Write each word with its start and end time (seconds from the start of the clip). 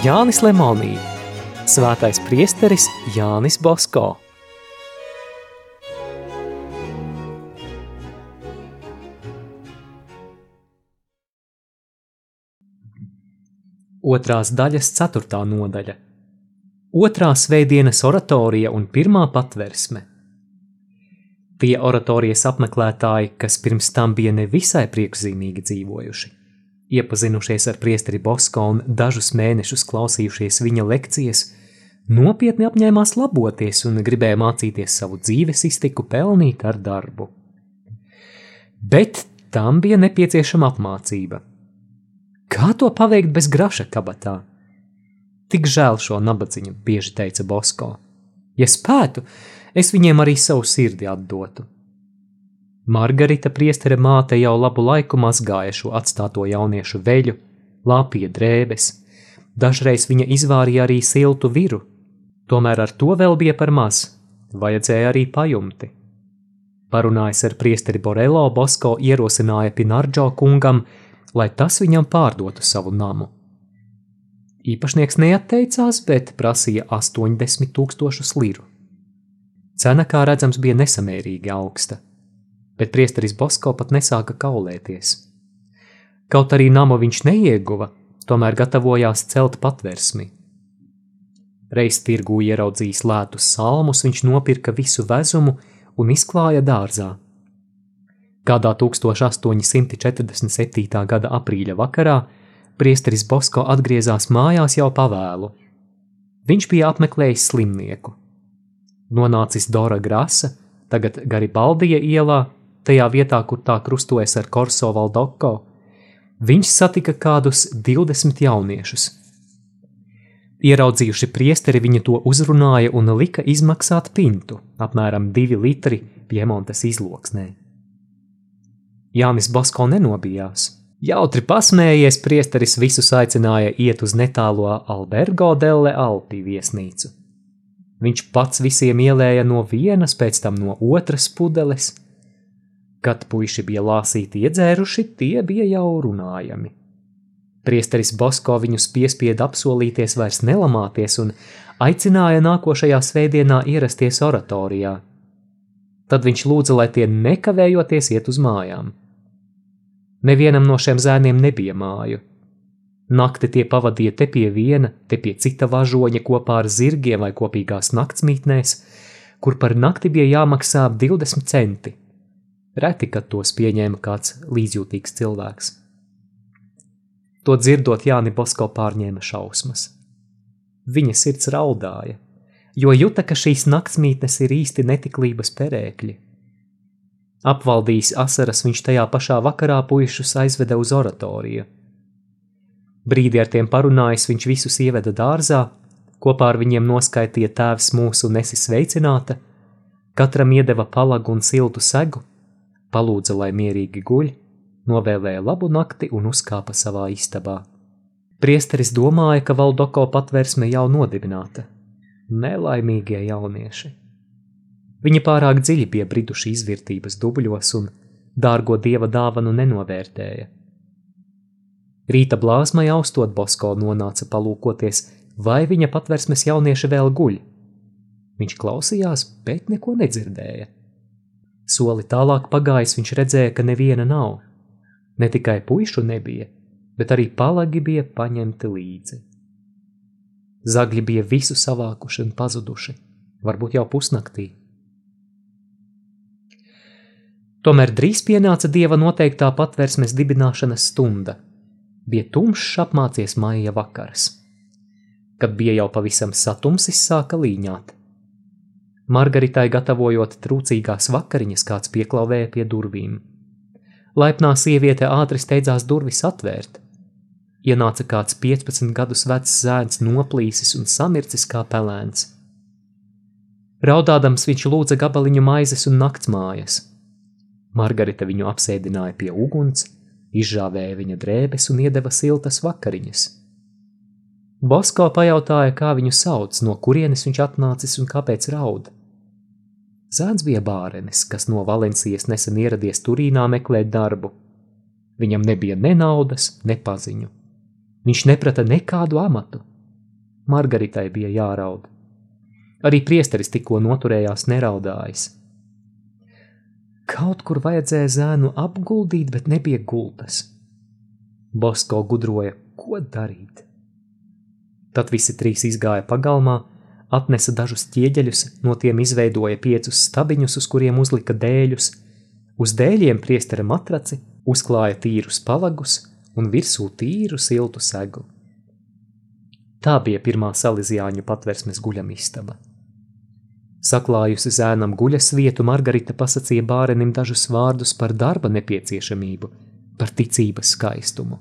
Jānis 0.00 0.38
Lemonī, 0.40 0.94
Svētais 1.68 2.16
priesteris 2.24 2.86
Jānis 3.12 3.58
Bosko. 3.60 4.14
Otrās 14.00 14.54
daļas 14.56 14.88
ceturtā 14.96 15.42
nodaļa. 15.44 15.98
Otrā 16.96 17.34
svētdienas 17.36 18.00
oratorija 18.08 18.72
un 18.72 18.88
pirmā 18.88 19.28
patversme. 19.36 20.06
Tie 21.60 21.76
oratorijas 21.76 22.48
apmeklētāji, 22.48 23.34
kas 23.36 23.60
pirms 23.60 23.92
tam 23.92 24.16
bija 24.16 24.32
nevisai 24.32 24.88
priekšzīmīgi 24.88 25.68
dzīvojuši, 25.68 26.36
iepazinušies 26.90 27.68
ar 27.70 27.78
priesteri 27.82 28.18
Bosko 28.18 28.66
un 28.74 28.82
dažus 28.86 29.32
mēnešus 29.38 29.84
klausījušies 29.86 30.60
viņa 30.66 30.86
lekcijas, 30.90 31.44
nopietni 32.10 32.66
apņēmās 32.66 33.16
laboties 33.16 33.84
un 33.88 34.02
gribēja 34.06 34.38
mācīties 34.40 34.98
savu 35.02 35.20
dzīves 35.22 35.64
iztiku 35.70 36.06
pelnīt 36.10 36.64
ar 36.66 36.80
darbu. 36.82 37.30
Bet 38.80 39.24
tam 39.54 39.80
bija 39.84 39.98
nepieciešama 40.00 40.72
apmācība. 40.72 41.42
Kā 42.50 42.72
to 42.74 42.90
paveikt 42.90 43.30
bez 43.34 43.46
graša 43.50 43.86
kabatā? 43.92 44.40
Tik 45.50 45.66
žēl 45.66 45.98
šo 46.02 46.18
nabadzību, 46.22 46.74
bieži 46.86 47.14
teica 47.18 47.44
Bosko. 47.46 47.92
Ja 48.58 48.66
spētu, 48.70 49.22
es 49.74 49.92
viņiem 49.94 50.22
arī 50.22 50.36
savu 50.38 50.66
sirdi 50.66 51.06
atdotu. 51.10 51.66
Margarita 52.86 53.50
priestere 53.50 53.96
māte 53.96 54.38
jau 54.40 54.56
labu 54.56 54.82
laiku 54.82 55.18
mazgāja 55.20 55.72
šo 55.72 55.92
atstāto 55.96 56.46
jauniešu 56.48 57.02
veļu, 57.04 57.36
lāpīja 57.86 58.30
drēbes, 58.32 58.90
dažreiz 59.56 60.08
viņa 60.08 60.26
izvārīja 60.36 60.86
arī 60.86 61.00
siltu 61.04 61.50
viru, 61.52 61.82
tomēr 62.48 62.80
ar 62.86 62.92
to 62.96 63.14
vēl 63.20 63.36
bija 63.36 63.54
par 63.54 63.70
maz, 63.70 64.04
vajadzēja 64.52 65.12
arī 65.12 65.26
pajumti. 65.30 65.90
Parunājis 66.90 67.44
ar 67.46 67.54
priesteri 67.54 68.00
Borelo, 68.02 68.48
Bosko 68.50 68.96
ierosināja 68.98 69.70
Pinardžo 69.70 70.30
kungam, 70.34 70.82
lai 71.34 71.50
tas 71.54 71.78
viņam 71.82 72.08
pārdotu 72.10 72.64
savu 72.66 72.90
namu. 72.90 73.28
Īpašnieks 74.66 75.16
neatteicās, 75.22 76.02
bet 76.08 76.34
prasīja 76.36 76.88
80 76.90 77.70
tūkstošus 77.76 78.34
liru. 78.36 78.66
Cena, 79.80 80.04
kā 80.04 80.26
redzams, 80.28 80.58
bija 80.60 80.74
nesamērīgi 80.76 81.52
augsta, 81.54 82.00
bet 82.80 82.88
priesteris 82.94 83.34
Bosko 83.36 83.74
pat 83.76 83.90
nesāka 83.92 84.32
kaulēties. 84.40 85.28
Kaut 86.32 86.48
arī 86.56 86.72
namu 86.72 86.96
viņš 87.02 87.18
neieguva, 87.28 87.92
tomēr 88.24 88.56
gatavojās 88.56 89.28
celt 89.28 89.60
patversmi. 89.60 90.32
Reiz 91.76 92.00
tirgū 92.06 92.40
ieraudzījis 92.46 93.04
lētus 93.06 93.44
salmus, 93.54 94.00
viņš 94.06 94.18
nopirka 94.26 94.70
visu 94.74 95.02
vezumu 95.06 95.52
un 96.00 96.06
izklāja 96.14 96.62
dārzā. 96.64 97.10
Kādā 98.48 98.72
1847. 98.80 101.04
gada 101.12 101.28
aprīļa 101.38 101.74
vakarā 101.78 102.16
priesteris 102.80 103.24
Bosko 103.28 103.60
atgriezās 103.68 104.24
mājās 104.32 104.72
jau 104.80 104.90
pavēlu. 104.96 105.48
Viņš 106.48 106.64
bija 106.72 106.84
apmeklējis 106.90 107.42
slimnieku 107.52 108.10
nonācis 109.10 109.68
Dora 109.70 109.98
Grasa, 109.98 110.54
tagad 110.90 111.20
Garibaldija 111.26 111.98
ielā, 111.98 112.44
tajā 112.86 113.06
vietā, 113.12 113.40
kur 113.46 113.62
tā 113.64 113.78
krustojas 113.84 114.36
ar 114.40 114.48
Korso 114.52 114.92
Valdoko, 114.96 115.52
viņš 116.40 116.68
satika 116.72 117.14
kādus 117.14 117.68
20 117.74 118.44
jauniešus. 118.44 119.10
Ieraudzījuši 120.60 121.30
priesteri, 121.32 121.80
viņi 121.80 122.02
to 122.04 122.18
uzrunāja 122.28 122.92
un 122.92 123.08
lika 123.16 123.42
izmaksāt 123.42 124.10
pintu, 124.16 124.60
apmēram 124.78 125.30
2 125.32 125.56
litri 125.60 126.02
Piemontes 126.28 126.84
izloksnē. 126.84 127.46
Jānis 129.16 129.48
Basko 129.50 129.88
nenobijās. 129.90 130.76
Jautri 131.00 131.40
pasmējies, 131.40 132.18
priesteris 132.20 132.76
visus 132.76 133.08
aicināja 133.16 133.72
iet 133.80 134.02
uz 134.04 134.12
netālo 134.12 134.68
Albergo 134.84 135.54
delle 135.56 135.94
Alpi 135.96 136.42
viesnīcu. 136.44 137.08
Viņš 138.04 138.26
pats 138.32 138.60
visiem 138.60 139.00
ielēja 139.00 139.46
no 139.48 139.62
vienas, 139.64 140.12
pēc 140.16 140.42
tam 140.44 140.60
no 140.60 140.76
otras 140.80 141.28
pudeles. 141.32 141.94
Kad 143.00 143.24
puiši 143.32 143.64
bija 143.64 143.82
lāsīti 143.84 144.44
iedzēruši, 144.44 145.04
tie 145.16 145.42
bija 145.46 145.64
jau 145.64 146.00
runājami. 146.04 146.72
Priesteris 147.64 148.12
Bosko 148.16 148.56
viņus 148.60 148.88
piespieda 148.92 149.46
apsolīties 149.48 150.16
vairs 150.20 150.40
nelamāties 150.44 151.18
un 151.22 151.34
aicināja 151.80 152.40
nākošajā 152.44 153.00
svētdienā 153.04 153.62
ierasties 153.68 154.20
oratorijā. 154.24 154.96
Tad 156.10 156.26
viņš 156.26 156.46
lūdza, 156.50 156.76
lai 156.76 156.88
tie 156.92 157.06
nekavējoties 157.06 158.10
iet 158.16 158.28
uz 158.32 158.40
mājām. 158.42 158.90
Nevienam 160.26 160.66
no 160.68 160.76
šiem 160.76 160.98
zēniem 161.00 161.38
nebija 161.40 161.76
māju, 161.76 162.20
Nakti 163.10 163.48
tie 163.50 163.64
pavadīja 163.66 164.12
te 164.14 164.26
pie 164.30 164.46
viena, 164.54 164.92
te 165.10 165.16
pie 165.18 165.32
cita 165.34 165.66
važoņa 165.66 166.20
kopā 166.22 166.60
ar 166.62 166.68
zirgiem 166.70 167.24
vai 167.24 167.32
kopīgās 167.34 167.90
naktsmītnēs, 167.98 168.74
kur 169.42 169.56
par 169.58 169.74
nakti 169.74 170.12
bija 170.14 170.28
jāmaksā 170.38 170.84
20 171.00 171.48
centi. 171.50 171.96
Reti, 172.76 173.08
kad 173.10 173.28
tos 173.32 173.52
pieņēma 173.56 173.98
kāds 174.02 174.38
līdzjūtīgs 174.46 175.16
cilvēks. 175.18 175.70
To 177.44 177.56
dzirdot, 177.56 178.04
Jāni 178.06 178.30
Bosko 178.34 178.68
pārņēma 178.76 179.22
šausmas. 179.24 179.88
Viņa 180.86 181.16
sirds 181.16 181.50
raudāja, 181.50 182.18
jo 182.76 182.92
juta, 182.94 183.24
ka 183.26 183.34
šīs 183.34 183.66
naktsmītnes 183.66 184.40
ir 184.44 184.54
īsti 184.60 184.86
netiklības 184.86 185.50
perēkļi. 185.58 186.14
Apvaldījis 187.50 188.14
asaras, 188.20 188.64
viņš 188.66 188.86
tajā 188.90 189.04
pašā 189.10 189.40
vakarā 189.42 189.80
puišus 189.88 190.36
aizveda 190.44 190.78
uz 190.80 190.92
oratoriju– 190.92 191.66
Brīdi 193.08 193.40
ar 193.40 193.48
tiem 193.48 193.68
parunājis, 193.70 194.28
viņš 194.28 194.46
visus 194.46 194.76
ieveda 194.84 195.12
dārzā, 195.16 195.64
kopā 196.20 196.50
ar 196.52 196.58
viņiem 196.60 196.84
noskaitīja 196.86 197.52
tēvs 197.56 197.92
mūsu 197.96 198.28
nesi 198.32 198.58
sveicināta, 198.60 199.38
katram 200.14 200.52
iedeva 200.52 200.84
palagu 200.84 201.32
un 201.32 201.40
siltu 201.40 201.80
segu, 201.80 202.22
palūdza, 202.94 203.36
lai 203.38 203.50
mierīgi 203.56 204.02
guļ, 204.06 204.30
novēlēja 204.90 205.42
labu 205.44 205.70
nakti 205.72 206.10
un 206.12 206.28
uzkāpa 206.30 206.74
savā 206.76 207.08
istabā. 207.14 207.60
Priesteris 208.40 208.94
domāja, 208.96 209.44
ka 209.44 209.56
Valdoko 209.56 210.06
patvērsme 210.12 210.70
jau 210.70 210.86
nodibināta. 210.88 211.66
Nelaimīgie 212.30 213.20
jaunieši. 213.26 213.90
Viņi 215.04 215.20
pārāk 215.24 215.60
dziļi 215.64 215.86
bija 215.92 216.06
briduši 216.08 216.54
izvērtības 216.54 217.18
dubļos 217.20 217.74
un 217.78 217.90
dārgo 218.36 218.76
dieva 218.80 219.08
dāvanu 219.08 219.52
nenovērtēja. 219.56 220.48
Rīta 222.10 222.36
blāzmai 222.40 222.88
austot 222.90 223.34
Bosko 223.36 223.74
nonāca 223.78 224.26
palūkoties, 224.32 225.04
vai 225.38 225.62
viņa 225.70 225.88
patversmes 225.92 226.46
jaunieši 226.48 226.90
vēl 226.90 227.12
guļ. 227.16 227.38
Viņš 228.40 228.56
klausījās, 228.60 229.24
bet 229.44 229.68
neko 229.70 229.94
nedzirdēja. 230.00 230.66
Soli 231.70 232.06
tālāk 232.10 232.48
pagājis, 232.50 232.96
viņš 232.98 233.12
redzēja, 233.18 233.50
ka 233.54 233.64
neviena 233.66 234.06
nav. 234.08 234.40
Ne 235.20 235.28
tikai 235.30 235.60
puišu 235.66 236.02
nebija, 236.06 236.48
bet 236.98 237.12
arī 237.14 237.28
palagi 237.30 237.82
bija 237.84 238.06
paņemti 238.16 238.70
līdzi. 238.70 239.20
Zagļi 240.70 241.04
bija 241.10 241.26
visu 241.30 241.54
savākuši 241.56 242.24
un 242.24 242.32
pazuduši, 242.36 242.96
varbūt 243.46 243.76
jau 243.78 243.84
pusnaktī. 243.92 244.48
Tomēr 247.64 247.92
drīz 247.92 248.24
pienāca 248.24 248.68
dieva 248.72 248.96
noteiktā 248.96 249.52
patversmes 249.56 250.16
dibināšanas 250.16 250.90
stunda– 250.92 251.38
bija 252.10 252.26
tumšs 252.32 252.78
apmācies 252.84 253.36
maija 253.36 253.72
vakars. 253.76 254.30
Kad 255.38 255.54
bija 255.56 255.76
jau 255.78 255.88
pavisam 255.92 256.32
satumsis, 256.36 257.00
sāka 257.08 257.38
līņāt. 257.40 257.94
Margaritai 259.10 259.66
gatavojot 259.74 260.36
trūcīgās 260.44 261.10
vakariņas, 261.10 261.64
kāds 261.66 261.90
pieklauvēja 261.90 262.50
pie 262.54 262.64
durvīm. 262.74 263.16
Laipnā 264.14 264.52
sieviete 264.54 265.08
ātri 265.10 265.40
steidzās 265.42 265.82
durvis 265.90 266.22
atvērt. 266.26 266.78
Ienāca 267.66 268.06
kāds 268.06 268.36
15 268.38 268.92
gadus 268.94 269.24
vecs 269.26 269.56
zēns, 269.64 269.98
noplīsis 270.00 270.76
un 270.78 270.86
samircis 270.86 271.46
kā 271.50 271.64
pelēns. 271.72 272.28
Raudādams 273.82 274.46
viņš 274.46 274.66
lūdza 274.70 274.98
gabaliņu 275.00 275.42
maizes 275.42 275.86
un 275.90 275.98
naktsmājas. 275.98 276.78
Margarita 277.74 278.28
viņu 278.30 278.46
apsēdināja 278.50 279.16
pie 279.18 279.32
uguns, 279.34 279.88
izžāvēja 280.30 280.94
viņa 281.02 281.18
drēbes 281.18 281.66
un 281.74 281.82
iedeva 281.82 282.14
siltas 282.14 282.62
vakariņas. 282.62 283.26
Bosko 284.60 285.10
pajautāja, 285.16 285.74
kā 285.74 285.94
viņu 285.98 286.14
sauc, 286.14 286.62
no 286.62 286.78
kurienes 286.78 287.26
viņš 287.26 287.44
atnācis 287.48 287.98
un 287.98 288.06
kāpēc 288.06 288.50
raud. 288.54 288.90
Zēns 290.10 290.42
bija 290.42 290.60
bārenis, 290.60 291.22
kas 291.30 291.46
no 291.48 291.62
Valencijas 291.66 292.26
nesen 292.26 292.58
ieradies 292.58 293.02
Turīnā 293.06 293.46
meklēt 293.52 293.92
darbu. 293.94 294.32
Viņam 295.22 295.44
nebija 295.46 295.76
ne 295.78 295.94
naudas, 295.94 296.56
ne 296.64 296.74
paziņu. 296.76 297.28
Viņš 298.08 298.24
neprata 298.26 298.64
nekādu 298.66 299.20
amatu, 299.22 299.60
Margaritai 300.50 301.10
bija 301.14 301.28
jāraud. 301.30 301.84
Arī 302.82 303.02
priesteris 303.06 303.52
tikko 303.52 303.78
noturējās 303.84 304.46
neraudājis. 304.50 305.26
Kaut 307.10 307.42
kur 307.46 307.60
vajadzēja 307.62 308.10
zēnu 308.16 308.52
apguldīt, 308.58 309.30
bet 309.34 309.50
nebija 309.50 309.82
gultas. 309.92 310.44
Bosko 311.52 312.02
gudroja, 312.10 312.54
ko 312.78 313.00
darīt. 313.02 313.64
Tad 314.94 315.10
visi 315.14 315.36
trīs 315.38 315.66
izgāja 315.68 316.06
pagalmā, 316.06 316.60
atnesa 317.10 317.52
dažus 317.56 317.86
ķieģeļus, 317.94 318.44
no 318.62 318.76
tiem 318.78 319.02
izveidoja 319.02 319.58
piecus 319.60 320.06
stabiņus, 320.08 320.56
uz 320.60 320.68
kuriem 320.70 321.00
uzlika 321.02 321.34
dēļus, 321.34 321.90
uz 322.60 322.74
dēļiem 322.78 323.20
priestera 323.22 323.66
matraci, 323.66 324.20
uzklāja 324.46 324.98
tīrus 325.04 325.40
palagus 325.44 326.00
un 326.38 326.50
virsū 326.52 326.88
tīru 326.96 327.38
siltu 327.38 327.82
segu. 327.82 328.24
Tā 329.80 329.96
bija 330.04 330.20
pirmā 330.20 330.52
salīdzjāņu 330.54 331.24
patversmes 331.26 331.80
guļamistaba. 331.80 332.56
Saklājusi 333.80 334.52
zēnam 334.52 334.92
guļas 335.00 335.32
vietu, 335.32 335.64
Margarita 335.64 336.12
pasacīja 336.12 336.66
bārenim 336.68 337.14
dažus 337.16 337.46
vārdus 337.48 337.94
par 337.96 338.12
darba 338.12 338.52
nepieciešamību, 338.52 339.48
par 339.96 340.12
ticības 340.16 340.74
skaistumu. 340.76 341.40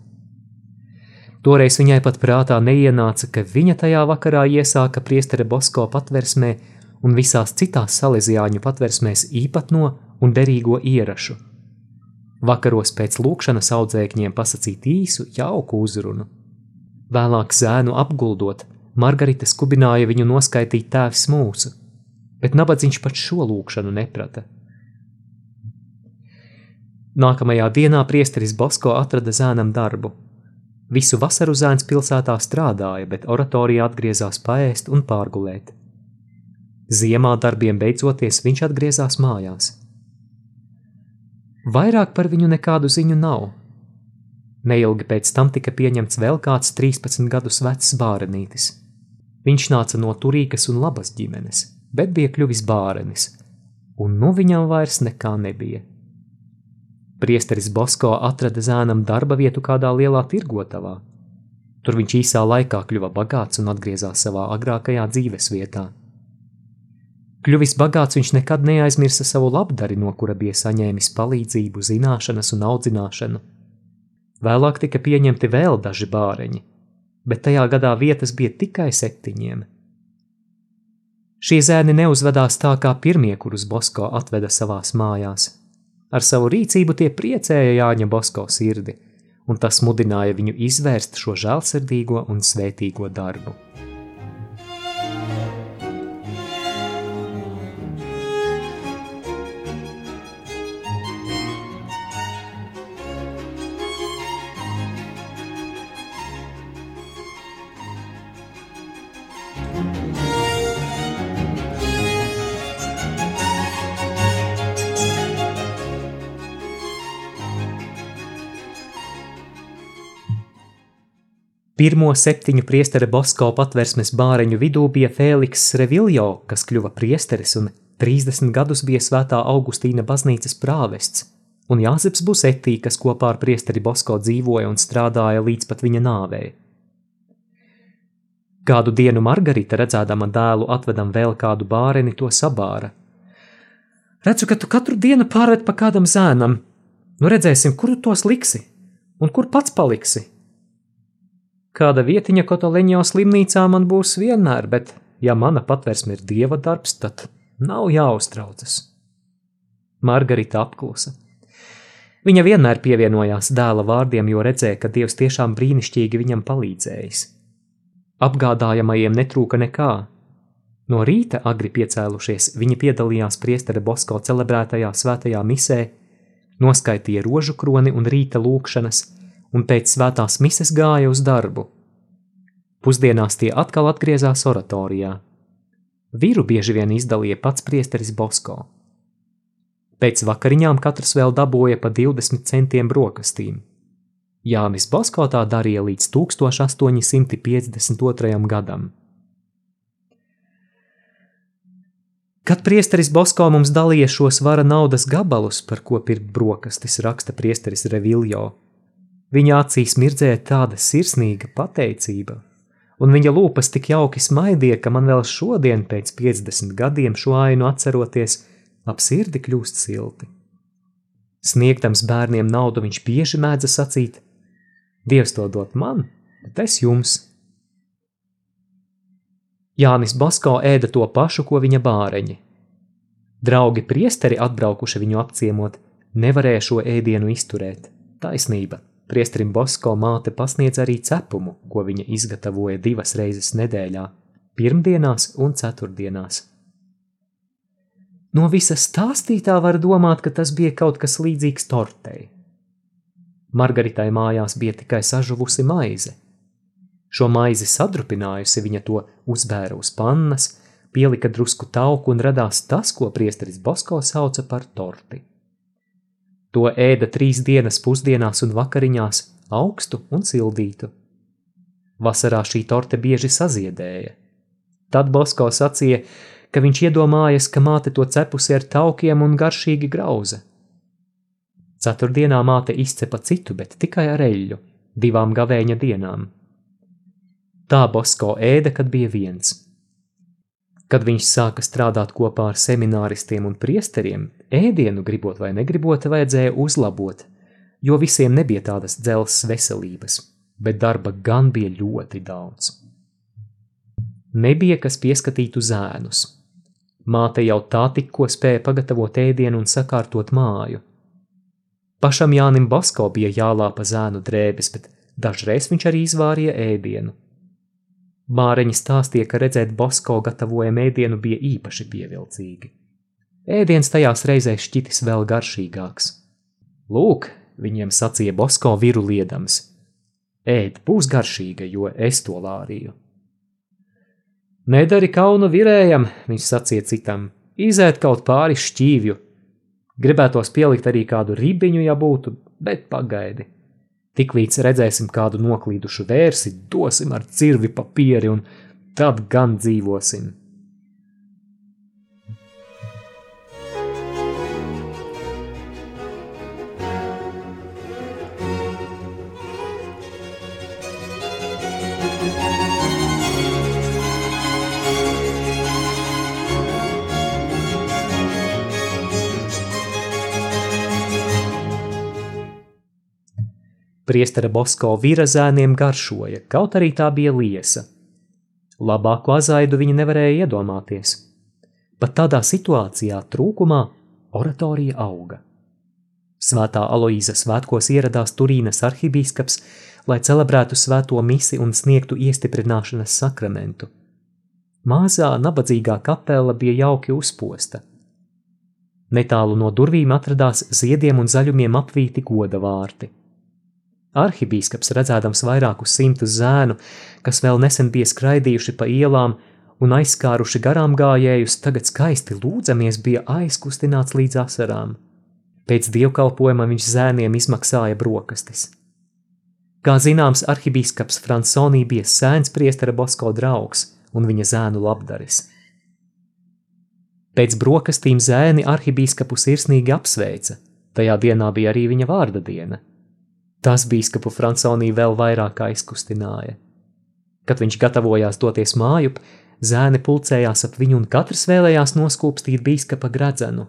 Toreiz 1.43 1.77
viņai 1.79 2.01
pat 2.03 2.17
prātā 2.19 2.57
neienāca, 2.59 3.29
ka 3.31 3.45
viņa 3.47 3.77
tajā 3.83 4.01
vakarā 4.09 4.43
iesāka 4.59 4.99
priestere 4.99 5.45
Bosko 5.47 5.85
patversmē 5.91 6.55
un 7.03 7.15
visās 7.15 7.53
citās 7.55 7.95
salīdzjāņu 8.01 8.59
patversmēs 8.63 9.29
īpatno 9.31 9.93
un 10.19 10.35
derīgo 10.35 10.81
ierašu. 10.83 11.37
Vakaros 12.43 12.91
pēc 12.95 13.17
lūkšanas 13.23 13.71
audzēkņiem 13.75 14.35
pasakīt 14.35 14.87
īsu, 14.87 15.27
jauku 15.35 15.79
uzrunu. 15.83 16.27
Vēlāk 17.11 17.55
zēnu 17.55 17.95
apguldot, 17.99 18.65
Margarita 18.99 19.47
skubināja 19.47 20.07
viņu 20.09 20.27
noskaitīt 20.27 20.89
tēvs 20.91 21.27
mūsu, 21.31 21.71
bet 22.43 22.55
nabadzīgs 22.55 22.99
pat 23.03 23.15
šo 23.15 23.47
lūkšanu 23.47 23.95
neprata. 23.95 24.43
Nākamajā 27.19 27.67
dienā 27.75 28.03
priesteris 28.07 28.53
Bosko 28.55 28.95
atrada 28.99 29.31
zēnam 29.35 29.71
darbu. 29.75 30.11
Visu 30.89 31.19
vasaru 31.21 31.53
zēns 31.53 31.85
pilsētā 31.89 32.35
strādāja, 32.41 33.05
bet 33.09 33.27
oratorijā 33.29 33.85
atgriezās 33.85 34.41
paēst 34.45 34.89
un 34.89 35.03
pārgulēt. 35.05 35.71
Ziemā 36.89 37.35
darbiem 37.37 37.77
beidzoties, 37.77 38.41
viņš 38.45 38.63
atgriezās 38.69 39.19
mājās. 39.21 39.71
Vairāk 41.69 42.15
par 42.17 42.31
viņu 42.31 42.49
nekādu 42.49 42.89
ziņu 42.89 43.17
nav. 43.19 43.49
Neilgi 44.65 45.05
pēc 45.07 45.29
tam 45.35 45.53
tika 45.53 45.71
pieņemts 45.71 46.17
vēl 46.19 46.41
kāds 46.41 46.73
13 46.75 47.29
gadus 47.29 47.61
vecs 47.61 47.93
bārenītis. 47.99 48.71
Viņš 49.45 49.69
nāca 49.75 50.01
no 50.01 50.15
turīgas 50.17 50.67
un 50.73 50.81
labas 50.81 51.13
ģimenes 51.15 51.67
bet 51.95 52.13
bija 52.13 52.31
kļuvis 52.33 52.63
bārenis, 52.67 53.29
un 54.01 54.17
nu 54.21 54.31
viņam 54.35 54.67
vairs 54.69 55.01
nekā 55.05 55.35
nebija. 55.41 55.81
Priesteris 57.19 57.67
Bosko 57.75 58.13
atrada 58.23 58.61
zēnam 58.63 59.03
darba 59.07 59.35
vietu 59.39 59.61
kādā 59.63 59.91
lielā 59.95 60.23
tirgotavā. 60.31 60.99
Tur 61.83 61.97
viņš 61.99 62.15
īsā 62.19 62.43
laikā 62.47 62.81
kļuva 62.89 63.09
bagāts 63.15 63.59
un 63.61 63.71
atgriezās 63.71 64.23
savā 64.25 64.49
agrākajā 64.55 65.07
dzīves 65.11 65.49
vietā. 65.51 65.89
Kļuvis 67.47 67.75
bagāts, 67.79 68.19
viņš 68.19 68.33
nekad 68.35 68.65
neaizmirsa 68.67 69.23
savu 69.27 69.47
labdari, 69.51 69.95
no 69.95 70.11
kura 70.11 70.35
bija 70.35 70.55
saņēmis 70.59 71.11
palīdzību, 71.15 71.83
zināšanas 71.91 72.53
un 72.55 72.67
audzināšanu. 72.71 73.41
Vēlāk 74.43 74.79
tika 74.83 74.99
pieņemti 75.03 75.51
vēl 75.51 75.79
daži 75.83 76.07
bāreņi, 76.11 76.63
bet 77.27 77.43
tajā 77.47 77.67
gadā 77.71 77.95
vietas 77.99 78.35
bija 78.35 78.55
tikai 78.63 78.91
septiņiem– 78.95 79.65
Šie 81.39 81.61
zēni 81.63 81.93
neuzvedās 81.95 82.57
tā 82.59 82.73
kā 82.83 82.91
pirmie, 82.99 83.31
kurus 83.39 83.63
Bosko 83.63 84.09
atveda 84.17 84.49
savās 84.51 84.91
mājās. 84.91 85.53
Ar 86.09 86.25
savu 86.25 86.49
rīcību 86.49 86.95
tie 86.97 87.11
priecēja 87.13 87.75
Jāņa 87.77 88.09
Bosko 88.09 88.47
sirdi, 88.49 88.95
un 89.49 89.59
tas 89.61 89.83
mudināja 89.85 90.33
viņu 90.37 90.55
izvērst 90.69 91.19
šo 91.21 91.35
žēlsirdīgo 91.37 92.25
un 92.33 92.41
svētīgo 92.45 93.11
darbu. 93.13 93.53
Pirmo 121.79 122.09
septiņu 122.11 122.65
priestera 122.67 123.07
Bosko 123.07 123.53
patversmes 123.55 124.09
bāreņu 124.19 124.57
vidū 124.59 124.81
bija 124.91 125.07
Fēliks 125.15 125.61
Reviljo, 125.79 126.25
kas 126.43 126.65
kļuva 126.67 126.89
priesteris 126.91 127.53
un 127.55 127.69
30 128.03 128.49
gadus 128.51 128.81
bija 128.83 128.99
svētā 128.99 129.37
Augustīna 129.47 130.03
baznīcas 130.03 130.57
prāvests, 130.59 131.21
un 131.71 131.79
Jāzeps 131.79 132.19
Busetī, 132.27 132.73
kas 132.83 132.99
kopā 132.99 133.29
ar 133.31 133.39
priesteri 133.39 133.79
Bosko 133.85 134.17
dzīvoja 134.19 134.67
un 134.67 134.75
strādāja 134.75 135.39
līdz 135.45 135.69
pat 135.69 135.83
viņa 135.85 136.01
nāvei. 136.03 136.49
Kādu 138.67 138.91
dienu 138.91 139.23
Margarita 139.23 139.79
redzēdama 139.79 140.27
dēlu 140.35 140.67
atvedam 140.75 141.13
vēl 141.15 141.37
kādu 141.39 141.63
bāreni, 141.69 142.11
to 142.11 142.27
sabāra. 142.27 142.89
Redzu, 144.27 144.49
ka 144.51 144.59
tu 144.59 144.67
katru 144.67 144.97
dienu 144.99 145.29
pārved 145.31 145.63
pa 145.63 145.77
kādam 145.79 146.03
zēnam. 146.03 146.57
Nu 147.23 147.31
redzēsim, 147.31 147.77
kuru 147.79 147.95
tos 148.03 148.25
liksi 148.27 148.65
un 149.23 149.31
kur 149.31 149.47
pats 149.47 149.71
paliksi. 149.71 150.25
Kāda 151.79 152.03
vietiņa 152.03 152.43
Kotoleņo 152.43 153.05
slimnīcā 153.07 153.61
man 153.71 153.85
būs 153.87 154.17
vienmēr, 154.19 154.65
bet, 154.67 154.89
ja 155.23 155.31
mana 155.31 155.61
patvērsme 155.63 156.17
ir 156.17 156.23
dieva 156.27 156.57
darbs, 156.59 156.97
tad 156.99 157.29
nav 157.63 157.85
jāuztraucas. 157.93 158.73
Margarita 160.03 160.59
apklusa. 160.59 161.13
Viņa 162.27 162.43
vienmēr 162.43 162.81
pievienojās 162.83 163.53
dēla 163.55 163.85
vārdiem, 163.87 164.27
jo 164.27 164.43
redzēja, 164.43 164.75
ka 164.81 164.91
dievs 164.91 165.15
tiešām 165.21 165.53
brīnišķīgi 165.55 166.19
viņam 166.19 166.41
palīdzējis. 166.49 167.21
Apgādājamajiem 168.27 169.15
netrūka 169.15 169.59
nekā. 169.61 169.93
No 170.91 171.05
rīta 171.07 171.39
agri 171.47 171.71
piecēlušies, 171.77 172.57
viņi 172.59 172.75
piedalījās 172.81 173.39
priestera 173.39 173.79
Bosko 173.79 174.19
celebrētajā 174.19 174.91
svētajā 174.91 175.45
misē, 175.47 175.79
noskaitīja 176.59 177.23
rožu 177.23 177.55
kroni 177.55 177.95
un 177.95 178.09
rīta 178.09 178.43
lūkšanas, 178.43 179.01
un 179.53 179.65
pēc 179.69 179.85
svētās 179.95 180.39
mises 180.43 180.71
gāja 180.75 181.09
uz 181.09 181.21
darbu. 181.25 181.63
Pusdienās 182.85 183.35
tie 183.39 183.51
atkal 183.51 183.89
atgriezās 183.91 184.45
oratorijā. 184.47 185.19
Vīru 186.13 186.43
bieži 186.47 186.73
vien 186.77 186.91
izdalīja 186.95 187.37
pats 187.41 187.61
priesteris 187.65 188.11
Bosko. 188.15 188.65
Pēc 189.99 190.23
vakariņām 190.23 190.79
katrs 190.79 191.15
vēl 191.17 191.33
dabūja 191.35 191.77
pa 191.81 191.89
20 191.91 192.45
centiem 192.47 192.87
brokastīm. 192.87 193.61
Jānis 194.47 194.87
Bosko 194.89 195.27
tā 195.27 195.45
darīja 195.45 195.83
līdz 195.83 196.09
1852. 196.15 198.47
gadam. 198.47 198.91
Kad 202.47 202.63
priesteris 202.65 203.09
Bosko 203.13 203.49
mums 203.53 203.69
dalīja 203.75 204.07
šos 204.09 204.41
vara 204.41 204.63
naudas 204.63 205.05
gabalus, 205.05 205.61
par 205.61 205.79
ko 205.85 205.99
pirkt 206.01 206.31
brokastis, 206.33 206.99
raksta 207.05 207.33
priesteris 207.35 207.85
Reviljo, 207.91 208.55
Viņa 209.35 209.59
acīs 209.61 209.93
mirdzēja 210.01 210.39
tāda 210.47 210.77
sirsnīga 210.81 211.51
pateicība, 211.57 212.39
un 212.97 213.13
viņa 213.13 213.33
lūpas 213.35 213.69
tik 213.69 213.91
jauki 213.91 214.21
smaidīja, 214.23 214.79
ka 214.81 214.89
man 214.93 215.05
vēl 215.09 215.21
šodien, 215.27 215.85
pēc 215.85 216.15
50 216.17 216.73
gadiem, 216.79 217.13
šo 217.13 217.35
ainu 217.37 217.69
atceroties, 217.69 218.39
ap 218.89 219.03
sirdi 219.05 219.41
kļūst 219.45 219.77
silti. 219.77 220.25
Sniegtams 221.45 222.01
bērniem 222.09 222.49
naudu 222.49 222.81
viņš 222.83 223.03
bieži 223.05 223.39
mēdza 223.39 223.69
sacīt: 223.71 224.19
Dievs 225.05 225.35
to 225.37 225.47
dot 225.47 225.77
man, 225.77 226.07
bet 226.43 226.65
es 226.65 226.81
jums. 226.81 227.15
Jānis 229.79 230.17
Basko 230.17 230.57
ēda 230.65 230.89
to 230.91 231.05
pašu, 231.15 231.45
ko 231.47 231.61
viņa 231.63 231.79
bāreņi. 231.79 232.35
Draugi 233.45 233.85
priesteri 233.87 234.35
atbraukuši 234.35 234.99
viņu 234.99 235.21
apciemot, 235.21 235.77
nevarēja 236.19 236.65
šo 236.65 236.81
ēdienu 236.83 237.31
izturēt. 237.31 237.87
Taisnība. 238.19 238.81
Priestrim 239.09 239.53
Bosko 239.53 239.95
māte 239.97 240.31
pasniedz 240.35 240.77
arī 240.83 240.99
cepumu, 241.01 241.55
ko 241.69 241.81
viņa 241.87 242.05
izgatavoja 242.13 242.77
divas 242.77 243.15
reizes 243.17 243.55
nedēļā- 243.57 244.05
pirmdienās 244.59 245.33
un 245.37 245.53
ceturtdienās. 245.53 246.43
No 248.33 248.47
visa 248.47 248.75
stāstītā 248.77 249.55
var 249.61 249.79
domāt, 249.81 250.21
ka 250.21 250.29
tas 250.29 250.51
bija 250.51 250.71
kaut 250.71 250.99
kas 251.01 251.17
līdzīgs 251.17 251.65
tortei. 251.71 252.29
Margaritai 253.51 254.11
mājās 254.13 254.57
bija 254.61 254.73
tikai 254.73 255.01
sažuvusi 255.01 255.63
maize. 255.65 256.13
Šo 257.09 257.25
maizi 257.27 257.65
sadrupinājusi, 257.65 258.61
viņa 258.61 258.83
to 258.85 259.01
uzbēra 259.25 259.73
uz 259.73 259.89
pannas, 259.89 260.59
pielika 260.93 261.29
drusku 261.29 261.65
tauku 261.65 262.11
un 262.11 262.21
radās 262.21 262.61
tas, 262.67 262.91
ko 262.91 263.09
priesteris 263.09 263.57
Bosko 263.57 264.01
sauca 264.01 264.43
par 264.43 264.69
torti. 264.75 265.23
To 266.55 266.69
ēda 266.69 267.09
trīs 267.13 267.43
dienas 267.45 267.77
pusdienās 267.83 268.41
un 268.45 268.55
vakariņās, 268.57 269.21
augstu 269.53 270.01
un 270.09 270.25
sildītu. 270.25 270.89
Vasarā 271.99 272.41
šī 272.47 272.63
torte 272.65 272.97
bieži 272.97 273.29
saziedēja. 273.29 274.15
Tad 274.89 275.11
Bosko 275.13 275.49
sacīja, 275.53 276.01
ka 276.49 276.63
viņš 276.63 276.81
iedomājas, 276.89 277.49
ka 277.53 277.61
māte 277.61 277.93
to 277.93 278.05
cepusi 278.05 278.55
ar 278.57 278.65
taukiem 278.65 279.21
un 279.21 279.37
garšīgi 279.37 279.91
grauza. 279.91 280.41
Ceturtdienā 281.79 282.41
māte 282.43 282.73
izcepa 282.73 283.21
citu, 283.23 283.53
bet 283.55 283.77
tikai 283.79 284.09
ar 284.15 284.23
eļļu, 284.25 284.57
divām 284.97 285.35
gavēņa 285.37 285.77
dienām. 285.79 286.27
Tā 287.69 287.85
Bosko 287.93 288.33
ēda, 288.41 288.73
kad 288.73 288.89
bija 288.89 289.11
viens. 289.13 289.68
Kad 290.89 291.05
viņš 291.05 291.25
sāka 291.25 291.61
strādāt 291.61 292.15
kopā 292.17 292.47
ar 292.49 292.57
semināristiem 292.57 293.45
un 293.45 293.53
priesteriem, 293.61 294.25
ēdienu 294.49 295.03
gribot 295.05 295.37
vai 295.37 295.51
negribot, 295.53 296.07
vajadzēja 296.09 296.55
uzlabot, 296.57 297.21
jo 297.85 297.97
visiem 298.01 298.33
nebija 298.33 298.63
tādas 298.71 298.97
dzelzs 298.97 299.45
veselības, 299.51 300.17
bet 300.57 300.81
darba 300.81 301.13
gan 301.13 301.51
bija 301.53 301.69
ļoti 301.77 302.23
daudz. 302.25 302.71
Nebija 304.33 304.79
kas 304.81 304.97
pieskatītu 305.01 305.61
zēnus. 305.61 306.25
Māte 307.09 307.41
jau 307.45 307.61
tā 307.69 307.87
tikko 307.93 308.27
spēja 308.29 308.61
pagatavot 308.65 309.15
ēdienu 309.17 309.61
un 309.61 309.69
sakārtot 309.69 310.33
māju. 310.33 310.81
Pašam 312.01 312.33
Jānim 312.33 312.67
Basko 312.69 313.09
bija 313.13 313.29
jālāpa 313.33 313.85
zēnu 313.85 314.21
drēbes, 314.25 314.69
bet 314.73 314.85
dažreiz 315.17 315.69
viņš 315.71 315.85
arī 315.89 316.03
izvārīja 316.05 316.53
ēdienu. 316.65 317.13
Māreņi 318.29 318.75
stāstīja, 318.77 319.25
ka 319.25 319.39
redzēt 319.41 319.73
Bosko 319.77 320.19
gatavojumu 320.25 320.83
ēdienu 320.85 321.17
bija 321.21 321.39
īpaši 321.55 321.87
pievilcīgi. 321.89 322.69
Ēdiens 323.49 323.89
tajās 323.89 324.25
reizēs 324.29 324.67
šķitis 324.67 325.01
vēl 325.07 325.25
garšīgāks. 325.29 326.11
Lūk, 326.93 327.31
viņiem 327.57 327.89
sacīja 327.89 328.35
Bosko 328.37 328.75
viru 328.77 329.01
liedams. 329.07 329.63
Ēd 330.45 330.81
būs 330.85 331.09
garšīga, 331.09 331.65
jo 331.65 331.89
es 331.89 332.21
to 332.25 332.37
lārīju. 332.41 332.93
Nedari 334.69 335.09
kaunu 335.09 335.49
virējam, 335.49 336.05
viņš 336.29 336.45
sacīja 336.53 336.85
citam, 336.85 337.29
izēt 337.57 337.97
kaut 338.01 338.21
pāri 338.27 338.57
šķīvju. 338.57 339.17
Gribētos 339.99 340.53
pielikt 340.53 340.85
arī 340.87 341.07
kādu 341.09 341.33
ribiņu, 341.37 341.81
ja 341.81 341.97
būtu, 341.97 342.35
bet 342.61 342.85
pagaidi. 342.93 343.49
Tiklīdz 344.17 344.63
redzēsim 344.65 345.09
kādu 345.13 345.39
noklīdušu 345.43 346.05
vērsi, 346.09 346.55
dosim 346.71 347.13
ar 347.15 347.27
cirvi 347.29 347.69
papīri 347.69 348.31
un 348.31 348.41
tad 348.97 349.27
gan 349.31 349.57
dzīvosim. 349.61 350.31
Priestera 374.09 374.49
Bosko 374.49 374.95
vīra 374.97 375.27
zēniem 375.29 375.75
garšoja, 375.77 376.39
kaut 376.49 376.73
arī 376.79 376.89
tā 376.97 377.11
bija 377.13 377.29
liesa. 377.35 377.83
Labāko 378.81 379.35
azaidu 379.35 379.77
viņa 379.77 379.97
nevarēja 379.99 380.45
iedomāties. 380.47 381.11
Pat 382.01 382.15
tādā 382.17 382.39
situācijā 382.41 383.19
trūkumā 383.29 383.83
oratorija 384.39 384.95
auga. 385.03 385.43
Svētā 386.41 386.85
Aloīza 386.95 387.35
svētkos 387.35 387.91
ieradās 387.93 388.33
Turīnas 388.39 388.81
arhibīskaps, 388.87 389.59
lai 390.07 390.17
celebrētu 390.25 390.79
svēto 390.79 391.21
misi 391.21 391.59
un 391.61 391.75
sniegtu 391.75 392.17
iestiprināšanas 392.17 393.19
sakramentu. 393.21 393.91
Māzā 394.89 395.35
nabadzīgā 395.37 395.99
kapela 396.01 396.57
bija 396.57 396.77
jauki 396.87 397.13
uzposta. 397.13 397.83
Netālu 399.13 399.59
no 399.59 399.69
durvīm 399.69 400.17
atradās 400.17 400.65
ziediem 400.81 401.19
un 401.21 401.29
zaļumiem 401.29 401.77
apvīti 401.77 402.25
goda 402.25 402.57
vārti. 402.63 403.11
Arhibīskaps 404.17 404.89
redzēdams 404.97 405.43
vairākus 405.45 405.93
simtus 405.93 406.33
zēnu, 406.39 406.79
kas 407.21 407.43
vēl 407.43 407.59
nesen 407.61 407.91
bija 407.93 408.07
skraidījuši 408.09 408.73
pa 408.79 408.87
ielām 408.89 409.35
un 409.79 409.93
aizskāruši 409.93 410.61
garām 410.65 410.95
gājējus, 410.97 411.59
tagad 411.61 411.85
skaisti 411.85 412.39
lūdzamies 412.39 412.97
bija 413.05 413.21
aizkustināts 413.29 414.17
līdz 414.17 414.41
asarām. 414.45 414.97
Pēc 415.69 415.91
dievkalpojuma 415.93 416.65
viņš 416.71 416.89
zēniem 416.95 417.37
izmaksāja 417.37 417.99
brokastis. 417.99 418.71
Kā 419.85 419.95
zināms, 420.01 420.41
arhibīskaps 420.49 421.21
Fransonī 421.23 421.85
bija 421.87 422.03
sēns 422.03 422.49
priestera 422.51 422.91
Bosko 422.91 423.29
draugs 423.31 423.85
un 424.17 424.25
viņa 424.25 424.49
zēnu 424.55 424.81
labdaris. 424.83 425.43
Pēc 427.37 427.55
brokastīm 427.61 428.17
zēni 428.19 428.65
arhibīskapu 428.67 429.37
sirsnīgi 429.37 429.93
apsveica, 429.95 430.57
tajā 430.97 431.15
dienā 431.21 431.53
bija 431.55 431.69
arī 431.71 431.85
viņa 431.93 432.09
vārda 432.09 432.41
diena– 432.41 432.81
Tas 433.65 433.83
bīskapu 433.91 434.31
Fransonī 434.31 434.93
vēl 434.95 435.17
vairāk 435.19 435.59
aizkustināja. 435.65 436.55
Kad 437.47 437.59
viņš 437.59 437.77
gatavojās 437.81 438.39
doties 438.39 438.75
mājup, 438.79 439.17
zēni 439.59 439.99
pulcējās 440.05 440.63
ap 440.67 440.77
viņu 440.79 441.01
un 441.01 441.07
katrs 441.11 441.43
vēlējās 441.49 441.95
noskūpstīt 441.97 442.63
bīskapa 442.63 443.09
gredzenu. 443.11 443.67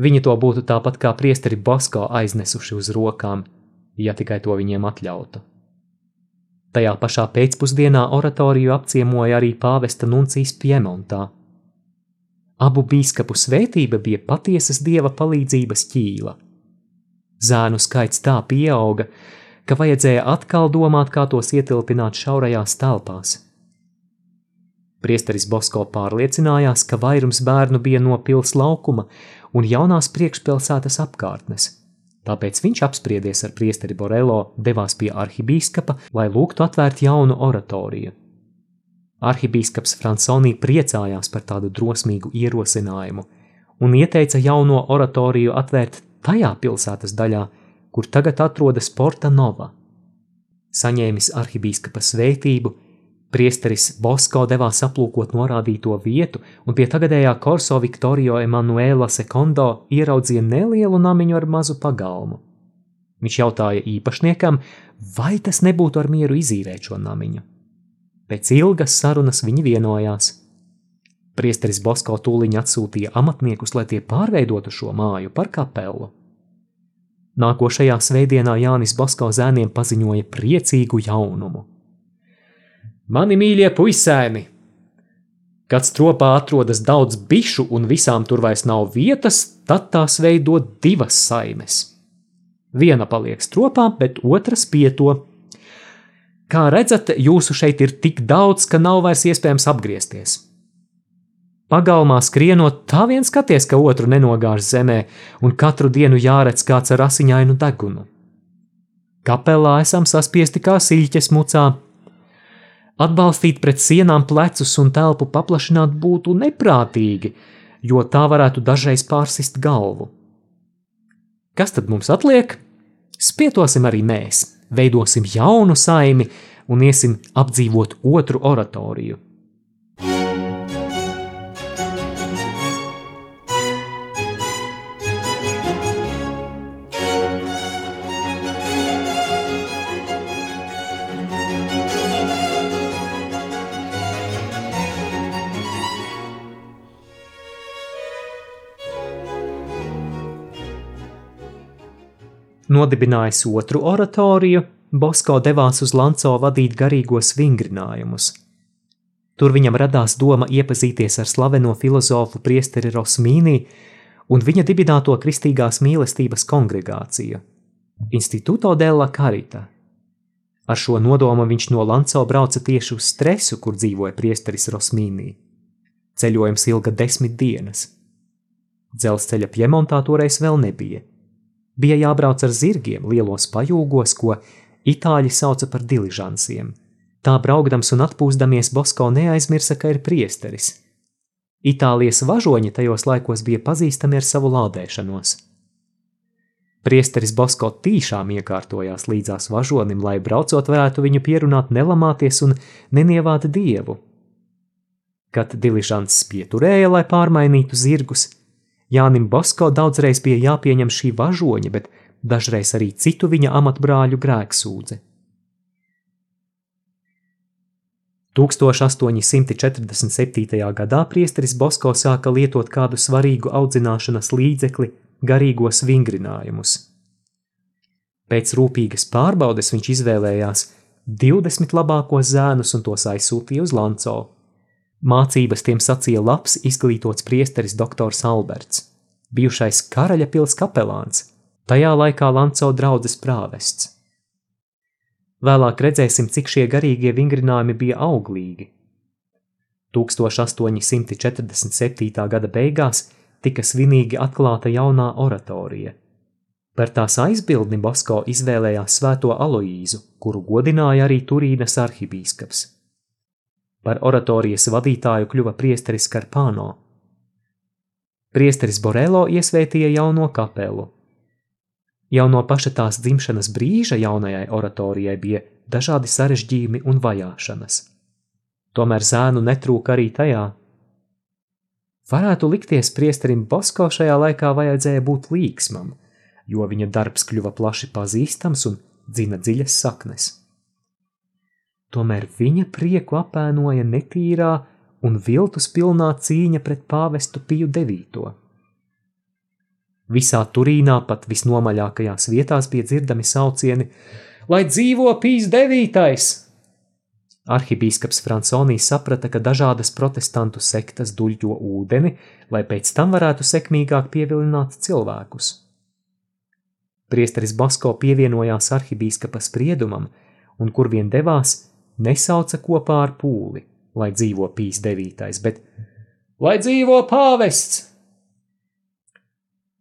Viņi 0.00 0.20
to 0.26 0.34
būtu 0.42 0.64
tāpat 0.68 0.98
kā 1.00 1.12
priesteri 1.16 1.56
Basko 1.56 2.06
aiznesuši 2.20 2.76
uz 2.76 2.90
rokām, 2.96 3.44
ja 3.96 4.12
tikai 4.16 4.40
to 4.44 4.56
viņiem 4.56 4.84
atļautu. 4.90 5.42
Tajā 6.76 6.92
pašā 7.00 7.24
pēcpusdienā 7.34 8.04
oratoriju 8.16 8.74
apciemoja 8.76 9.40
arī 9.40 9.54
pāvesta 9.58 10.06
Nuncijas 10.06 10.52
Piemontā. 10.60 11.24
Abu 12.60 12.84
bīskapu 12.84 13.34
svētība 13.34 13.98
bija 13.98 14.20
patiesas 14.28 14.84
dieva 14.84 15.10
palīdzības 15.16 15.88
ķīla– 15.94 16.36
Zēnu 17.40 17.80
skaits 17.80 18.20
tā 18.24 18.36
pieauga, 18.48 19.06
ka 19.64 19.76
vajadzēja 19.78 20.26
atkal 20.28 20.68
domāt, 20.72 21.12
kā 21.14 21.26
tos 21.30 21.54
ietilpināt 21.56 22.18
šaurajās 22.20 22.76
telpās. 22.80 23.38
Priesteris 25.00 25.46
Bosko 25.48 25.86
pārliecinājās, 25.94 26.84
ka 26.84 26.98
vairums 27.00 27.40
bērnu 27.44 27.80
bija 27.80 28.00
no 28.04 28.18
pils 28.20 28.52
laukuma 28.58 29.06
un 29.56 29.64
jaunās 29.64 30.10
priekšpilsētas 30.12 31.00
apkārtnes. 31.06 31.70
Tāpēc 32.28 32.60
viņš 32.60 32.82
apspriedies 32.84 33.40
ar 33.46 33.54
priesteri 33.56 33.96
Borelo, 33.96 34.52
devās 34.60 34.94
pie 35.00 35.08
arhibīskapa, 35.08 35.96
lai 36.12 36.28
lūgtu 36.28 36.66
atvērt 36.66 37.00
jaunu 37.06 37.38
oratoriju. 37.48 38.12
Arhibīskaps 39.24 39.96
Fransonī 40.00 40.52
priecājās 40.60 41.32
par 41.32 41.46
tādu 41.48 41.72
drosmīgu 41.72 42.32
ierosinājumu 42.36 43.24
un 43.80 43.96
ieteica 43.96 44.40
jauno 44.40 44.84
oratoriju 44.92 45.56
atvērt 45.56 46.02
tajā 46.26 46.52
pilsētas 46.62 47.14
daļā, 47.16 47.46
kur 47.90 48.06
tagad 48.06 48.40
atrodas 48.44 48.90
Porta 48.94 49.30
Nova. 49.30 49.70
Saņēmis 50.70 51.32
arhibīskapa 51.34 52.02
svētību, 52.04 52.72
priesteris 53.34 53.96
Bosko 54.02 54.44
devās 54.50 54.82
aplūkot 54.86 55.34
norādīto 55.34 55.96
vietu 56.04 56.42
un 56.66 56.76
pie 56.78 56.86
tagadējā 56.90 57.32
Korso 57.42 57.78
Viktorio 57.82 58.38
Emanuela 58.42 59.08
Sekondo 59.10 59.86
ieraudzīja 59.90 60.42
nelielu 60.46 60.98
namiņu 60.98 61.38
ar 61.40 61.46
mazu 61.46 61.78
pagalmu. 61.82 62.40
Viņš 63.20 63.38
jautāja 63.42 63.82
īpašniekam, 63.84 64.60
vai 65.16 65.38
tas 65.38 65.60
nebūtu 65.66 66.00
ar 66.00 66.08
mieru 66.08 66.38
izīrēt 66.38 66.88
šo 66.88 67.00
namiņu. 67.02 67.42
Pēc 68.30 68.52
ilgas 68.54 68.94
sarunas 68.94 69.42
viņi 69.44 69.66
vienojās. 69.66 70.30
Priesteris 71.40 71.80
Bosko 71.80 72.18
tūliņ 72.20 72.58
atsūtīja 72.60 73.14
amatniekus, 73.16 73.72
lai 73.72 73.86
tie 73.88 74.02
pārveidotu 74.04 74.72
šo 74.74 74.92
māju 74.92 75.32
par 75.32 75.48
kapelu. 75.54 76.10
Nākošajā 77.40 77.96
svētdienā 78.04 78.58
Jānis 78.60 78.92
Bosko 78.98 79.30
zēniem 79.32 79.70
paziņoja 79.72 80.26
priecīgu 80.34 81.00
jaunumu. 81.06 81.64
Mani 83.08 83.38
mīļie 83.40 83.70
puisēni! 83.74 84.42
Kad 85.70 85.86
stropā 85.86 86.32
atrodas 86.34 86.82
daudz 86.82 87.16
bišu 87.30 87.68
un 87.70 87.86
visām 87.88 88.26
tur 88.26 88.42
vairs 88.42 88.66
nav 88.66 88.90
vietas, 88.96 89.38
tad 89.70 89.88
tās 89.94 90.18
veido 90.20 90.58
divas 90.82 91.16
saimes. 91.30 91.78
Viena 92.74 93.06
paliek 93.06 93.40
stropā, 93.42 93.86
bet 93.98 94.18
otra 94.26 94.58
spieto. 94.58 95.14
Kā 96.50 96.66
redzat, 96.74 97.14
jūsu 97.16 97.54
šeit 97.54 97.80
ir 97.80 97.96
tik 98.02 98.24
daudz, 98.26 98.66
ka 98.66 98.82
nav 98.82 99.04
vairs 99.06 99.24
iespējams 99.30 99.70
apgriezties. 99.70 100.36
Pagalmā 101.70 102.16
skrienot, 102.18 102.82
tā 102.90 103.04
vien 103.06 103.22
skaties, 103.22 103.68
ka 103.70 103.78
otru 103.78 104.08
nenogāž 104.10 104.64
zemē, 104.66 105.04
un 105.38 105.54
katru 105.54 105.86
dienu 105.86 106.18
jāredz 106.18 106.64
kāds 106.66 106.90
ar 106.90 107.04
asiņainu 107.06 107.54
degunu. 107.60 108.08
Kapelā 109.22 109.76
esam 109.84 110.08
saspiesti 110.08 110.62
kā 110.64 110.80
siļķes 110.82 111.30
mucā. 111.36 111.64
Atbalstīt 113.00 113.60
pret 113.62 113.78
sienām 113.78 114.26
plecus 114.26 114.72
un 114.82 114.90
telpu 114.90 115.30
paplašināt 115.30 115.94
būtu 116.02 116.34
neprātīgi, 116.42 117.36
jo 117.86 118.02
tā 118.02 118.26
varētu 118.32 118.64
dažreiz 118.66 119.06
pārsist 119.06 119.62
galvu. 119.62 120.10
Kas 121.54 121.76
tad 121.76 121.86
mums 121.92 122.10
atliek? 122.10 122.58
Spietosim 123.20 123.86
arī 123.86 124.02
mēs, 124.02 124.42
veidosim 124.74 125.22
jaunu 125.28 125.78
saimi 125.78 126.26
un 126.66 126.82
iesim 126.82 127.18
apdzīvot 127.38 128.00
otru 128.02 128.42
oratoriju. 128.42 129.29
Nodibinājis 152.70 153.48
otru 153.50 153.80
oratoriju, 153.82 154.62
Bosko 154.92 155.40
devās 155.42 155.82
uz 155.82 155.90
Lanco 155.94 156.36
vadīt 156.42 156.76
garīgos 156.78 157.32
vingrinājumus. 157.38 158.28
Tur 159.34 159.54
viņam 159.56 159.78
radās 159.80 160.14
doma 160.20 160.46
iepazīties 160.46 161.18
ar 161.22 161.26
slaveno 161.26 161.74
filozofu 161.74 162.38
priesteri 162.44 162.92
Rosmīnī 162.94 163.56
un 164.30 164.46
viņa 164.46 164.66
dibināto 164.68 165.16
kristīgās 165.18 165.80
mīlestības 165.82 166.46
kongregāciju– 166.46 167.42
Instituto 168.18 168.74
della 168.74 169.10
Carita. 169.16 169.66
Ar 170.70 170.78
šo 170.78 170.98
nodomu 171.02 171.44
viņš 171.50 171.70
no 171.74 171.82
Lanco 171.84 172.22
brauca 172.24 172.62
tieši 172.62 172.94
uz 172.94 173.10
stresu, 173.12 173.58
kur 173.58 173.74
dzīvoja 173.74 174.14
priesteris 174.14 174.70
Rosmīnī. 174.70 175.32
Ceļojums 176.22 176.70
ilga 176.70 176.94
desmit 176.94 177.34
dienas. 177.34 177.88
Dzelzceļa 178.94 179.50
Piemontā 179.50 180.04
toreiz 180.06 180.38
vēl 180.38 180.62
nebija– 180.68 181.02
Bija 181.80 181.96
jābrauc 181.96 182.44
ar 182.44 182.52
zirgiem 182.52 183.08
lielos 183.08 183.48
pajūgos, 183.52 184.14
ko 184.18 184.36
itāļi 184.88 185.32
sauca 185.32 185.68
par 185.72 185.84
diližansiem. 185.88 186.74
Tā 187.24 187.36
braukdams 187.40 187.92
un 187.96 188.04
atpūsdamies 188.06 188.72
Bosko 188.76 189.10
neaizmirsa, 189.12 189.76
ka 189.80 189.92
ir 189.92 190.00
priesteris. 190.04 190.74
Itālijas 191.60 192.22
važoņi 192.24 192.72
tajos 192.76 193.04
laikos 193.08 193.44
bija 193.44 193.60
pazīstami 193.64 194.16
ar 194.20 194.24
savu 194.24 194.48
lādēšanos. 194.52 195.36
Priesteris 196.80 197.34
Bosko 197.36 197.68
tīšām 197.84 198.30
iekārtojās 198.38 199.04
līdzās 199.12 199.50
važonim, 199.52 200.00
lai 200.00 200.16
braucot 200.24 200.68
varētu 200.72 201.04
viņu 201.04 201.20
pierunāt 201.26 201.68
nelamāties 201.76 202.40
un 202.46 202.54
nenievāt 202.96 203.44
dievu. 203.52 203.98
Kad 205.30 205.52
diližants 205.60 206.22
pieturēja, 206.30 206.88
lai 206.88 207.04
pārmainītu 207.04 207.76
zirgus, 207.76 208.30
Jānim 208.90 209.28
Bosko 209.30 209.70
daudzreiz 209.70 210.20
bija 210.24 210.38
jāpieņem 210.50 210.90
šī 210.90 211.12
važoņa, 211.18 211.70
bet 211.70 211.88
dažreiz 212.22 212.74
arī 212.78 212.92
citu 212.92 213.28
viņa 213.30 213.50
amatbrāļu 213.60 214.18
grēksūdze. 214.20 214.96
1847. 218.34 220.72
gadā 220.80 221.00
priesteris 221.10 221.54
Bosko 221.58 221.90
sāka 221.98 222.30
lietot 222.30 222.68
kādu 222.70 222.96
svarīgu 222.96 223.50
audzināšanas 223.50 224.32
līdzekli– 224.32 224.90
garīgos 225.26 225.82
vingrinājumus. 225.86 226.88
Pēc 228.30 228.54
rūpīgas 228.56 229.04
pārbaudes 229.10 229.72
viņš 229.74 229.88
izvēlējās 229.96 230.60
20 231.20 231.74
labākos 231.74 232.30
zēnus 232.30 232.74
un 232.78 232.82
tos 232.86 233.06
aizsūtīja 233.10 233.62
uz 233.66 233.72
Lanco. 233.74 234.16
Mācības 235.00 235.62
tiem 235.64 235.78
sacīja 235.80 236.20
labs, 236.20 236.58
izglītots 236.66 237.24
priesteris 237.24 237.72
doktors 237.72 238.20
Alberts, 238.28 238.92
bijušais 239.32 239.80
karaļa 239.94 240.26
pils 240.28 240.52
kapelāns, 240.58 241.32
tajā 241.70 241.94
laikā 241.96 242.28
Lanco 242.34 242.68
draudzes 242.76 243.16
prāvests. 243.22 243.94
Vēlāk 245.40 245.80
redzēsim, 245.80 246.28
cik 246.28 246.52
šie 246.52 246.68
garīgie 246.68 247.16
vingrinājumi 247.16 247.72
bija 247.80 247.96
auglīgi. 248.04 248.68
1847. 249.96 252.28
gada 252.28 252.48
beigās 252.52 253.08
tika 253.40 253.64
svinīgi 253.64 254.20
atklāta 254.20 254.68
jaunā 254.68 255.16
oratorija. 255.16 255.96
Par 256.76 256.92
tās 256.94 257.18
aizbildni 257.18 257.80
Bosko 257.80 258.22
izvēlējās 258.30 259.00
svēto 259.00 259.32
Aloīzu, 259.32 259.98
kuru 260.20 260.44
godināja 260.44 261.08
arī 261.08 261.24
Turīnas 261.24 261.80
arhibīskaps. 261.80 262.79
Par 263.80 264.00
oratorijas 264.04 264.68
vadītāju 264.68 265.28
kļuva 265.32 265.54
priesteris 265.56 266.08
Karpāno. 266.12 266.68
Priesteris 268.36 268.78
Borelo 268.84 269.24
iesvētīja 269.26 269.88
jauno 269.94 270.28
kapelu. 270.36 270.84
Jau 272.10 272.26
no 272.28 272.42
paša 272.46 272.74
tās 272.76 272.98
dzimšanas 273.00 273.48
brīža 273.54 273.96
jaunajai 274.02 274.48
oratorijai 274.52 275.16
bija 275.22 275.40
dažādi 275.70 276.10
sarežģījumi 276.10 276.82
un 276.84 277.00
vajāšanas. 277.02 277.78
Tomēr 278.76 279.06
zēnu 279.06 279.42
netrūka 279.46 279.94
arī 279.94 280.10
tajā. 280.14 280.44
Varētu 282.10 282.50
likties 282.50 282.90
priesterim 282.94 283.46
Bosko 283.48 283.88
šajā 283.90 284.18
laikā 284.26 284.52
vajadzēja 284.58 285.06
būt 285.06 285.30
līksmam, 285.34 285.94
jo 286.46 286.66
viņa 286.66 286.90
darbs 286.90 287.24
kļuva 287.30 287.54
plaši 287.56 287.90
pazīstams 287.94 288.66
un 288.70 288.78
dzina 289.08 289.38
dziļas 289.38 289.80
saknes 289.86 290.39
tomēr 291.94 292.26
viņa 292.38 292.66
prieku 292.74 293.18
apēnoja 293.20 293.84
netīrā 293.86 294.50
un 295.06 295.16
viltus 295.26 295.68
pilnā 295.74 296.12
cīņa 296.20 296.60
pret 296.64 296.84
pāvestu 296.90 297.42
Piju 297.46 297.70
devīto. 297.72 298.34
Visā 300.10 300.42
Turīnā, 300.54 300.98
pat 301.06 301.28
visnomaļākajās 301.30 302.28
vietās 302.32 302.68
bija 302.70 302.86
dzirdami 302.88 303.24
saucieni: 303.24 303.90
Lai 304.50 304.64
dzīvo 304.66 305.12
Pīs 305.22 305.46
devītais! 305.52 306.30
Arhibīskaps 307.50 308.20
Fransonijs 308.22 308.86
saprata, 308.90 309.30
ka 309.30 309.40
dažādas 309.42 309.90
protestantu 309.94 310.60
sektas 310.62 311.14
duļķo 311.18 311.56
ūdeni, 311.56 312.12
lai 312.50 312.62
pēc 312.66 312.92
tam 312.94 313.14
varētu 313.16 313.46
sekmīgāk 313.46 314.10
pievilināt 314.12 314.76
cilvēkus. 314.84 315.48
Priesteris 317.10 317.54
Basko 317.58 317.96
pievienojās 317.98 318.70
arhibīskapa 318.76 319.40
spriedumam, 319.42 320.10
un 320.62 320.70
kur 320.70 320.90
vien 320.92 321.08
devās, 321.10 321.56
nesauca 322.02 322.58
kopā 322.62 323.00
ar 323.04 323.14
pūli, 323.20 323.62
lai 323.98 324.10
dzīvo 324.14 324.50
pīs 324.56 324.80
devītais, 324.84 325.40
bet 325.44 325.60
lai 326.40 326.56
dzīvo 326.62 327.02
pāvests! 327.10 327.86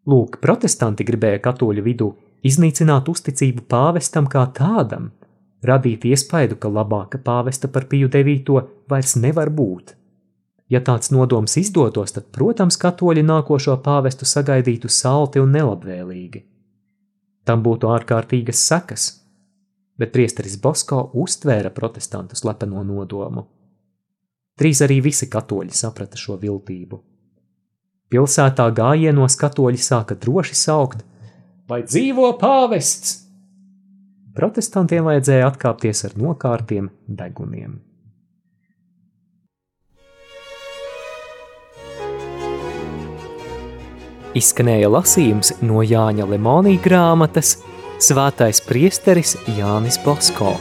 Lūk, 0.10 0.40
protestanti 0.42 1.06
gribēja 1.06 1.42
katoļu 1.46 1.86
vidū 1.86 2.10
iznīcināt 2.46 3.10
uzticību 3.12 3.68
pāvestam 3.70 4.30
kā 4.32 4.46
tādam, 4.56 5.12
radīt 5.66 6.08
iespaidu, 6.10 6.58
ka 6.58 6.72
labāka 6.72 7.20
pāvesta 7.22 7.70
par 7.70 7.86
piju 7.92 8.10
devīto 8.10 8.64
vairs 8.90 9.16
nevar 9.20 9.52
būt. 9.54 9.96
Ja 10.70 10.82
tāds 10.86 11.12
nodoms 11.12 11.58
izdotos, 11.58 12.14
tad, 12.14 12.30
protams, 12.34 12.78
katoļi 12.78 13.26
nākošo 13.26 13.76
pāvestu 13.86 14.26
sagaidītu 14.30 14.90
salti 14.90 15.42
un 15.42 15.54
nelabvēlīgi. 15.58 16.44
Tam 17.46 17.66
būtu 17.66 17.90
ārkārtīgas 17.90 18.68
sekas– 18.70 19.10
bet 20.00 20.14
priesteris 20.16 20.58
Bosko 20.62 21.10
uztvēra 21.20 21.72
protestantu 21.76 22.38
slepeno 22.40 22.84
nodomu. 22.88 23.46
Drīz 24.60 24.84
arī 24.84 25.00
visi 25.04 25.30
katoļi 25.32 25.76
saprata 25.76 26.20
šo 26.20 26.38
viltību. 26.40 27.00
Pilsētā 28.10 28.66
gājienos 28.76 29.38
katoļi 29.40 29.80
sāka 29.80 30.18
droši 30.18 30.56
saukt: 30.58 31.04
Vai 31.70 31.84
dzīvo 31.86 32.32
pāvests? 32.42 33.20
Protestantiem 34.36 35.06
vajadzēja 35.06 35.52
atkāpties 35.52 36.06
ar 36.08 36.16
nokārtiem 36.18 36.90
deguniem. 37.06 37.78
Izskanēja 44.38 44.92
lasījums 44.94 45.56
no 45.66 45.82
Jāņa 45.82 46.28
Lemonija 46.30 46.82
grāmatas 46.84 47.56
Svētais 48.00 48.62
priesteris 48.64 49.36
Jānis 49.58 50.00
Bosko. 50.06 50.56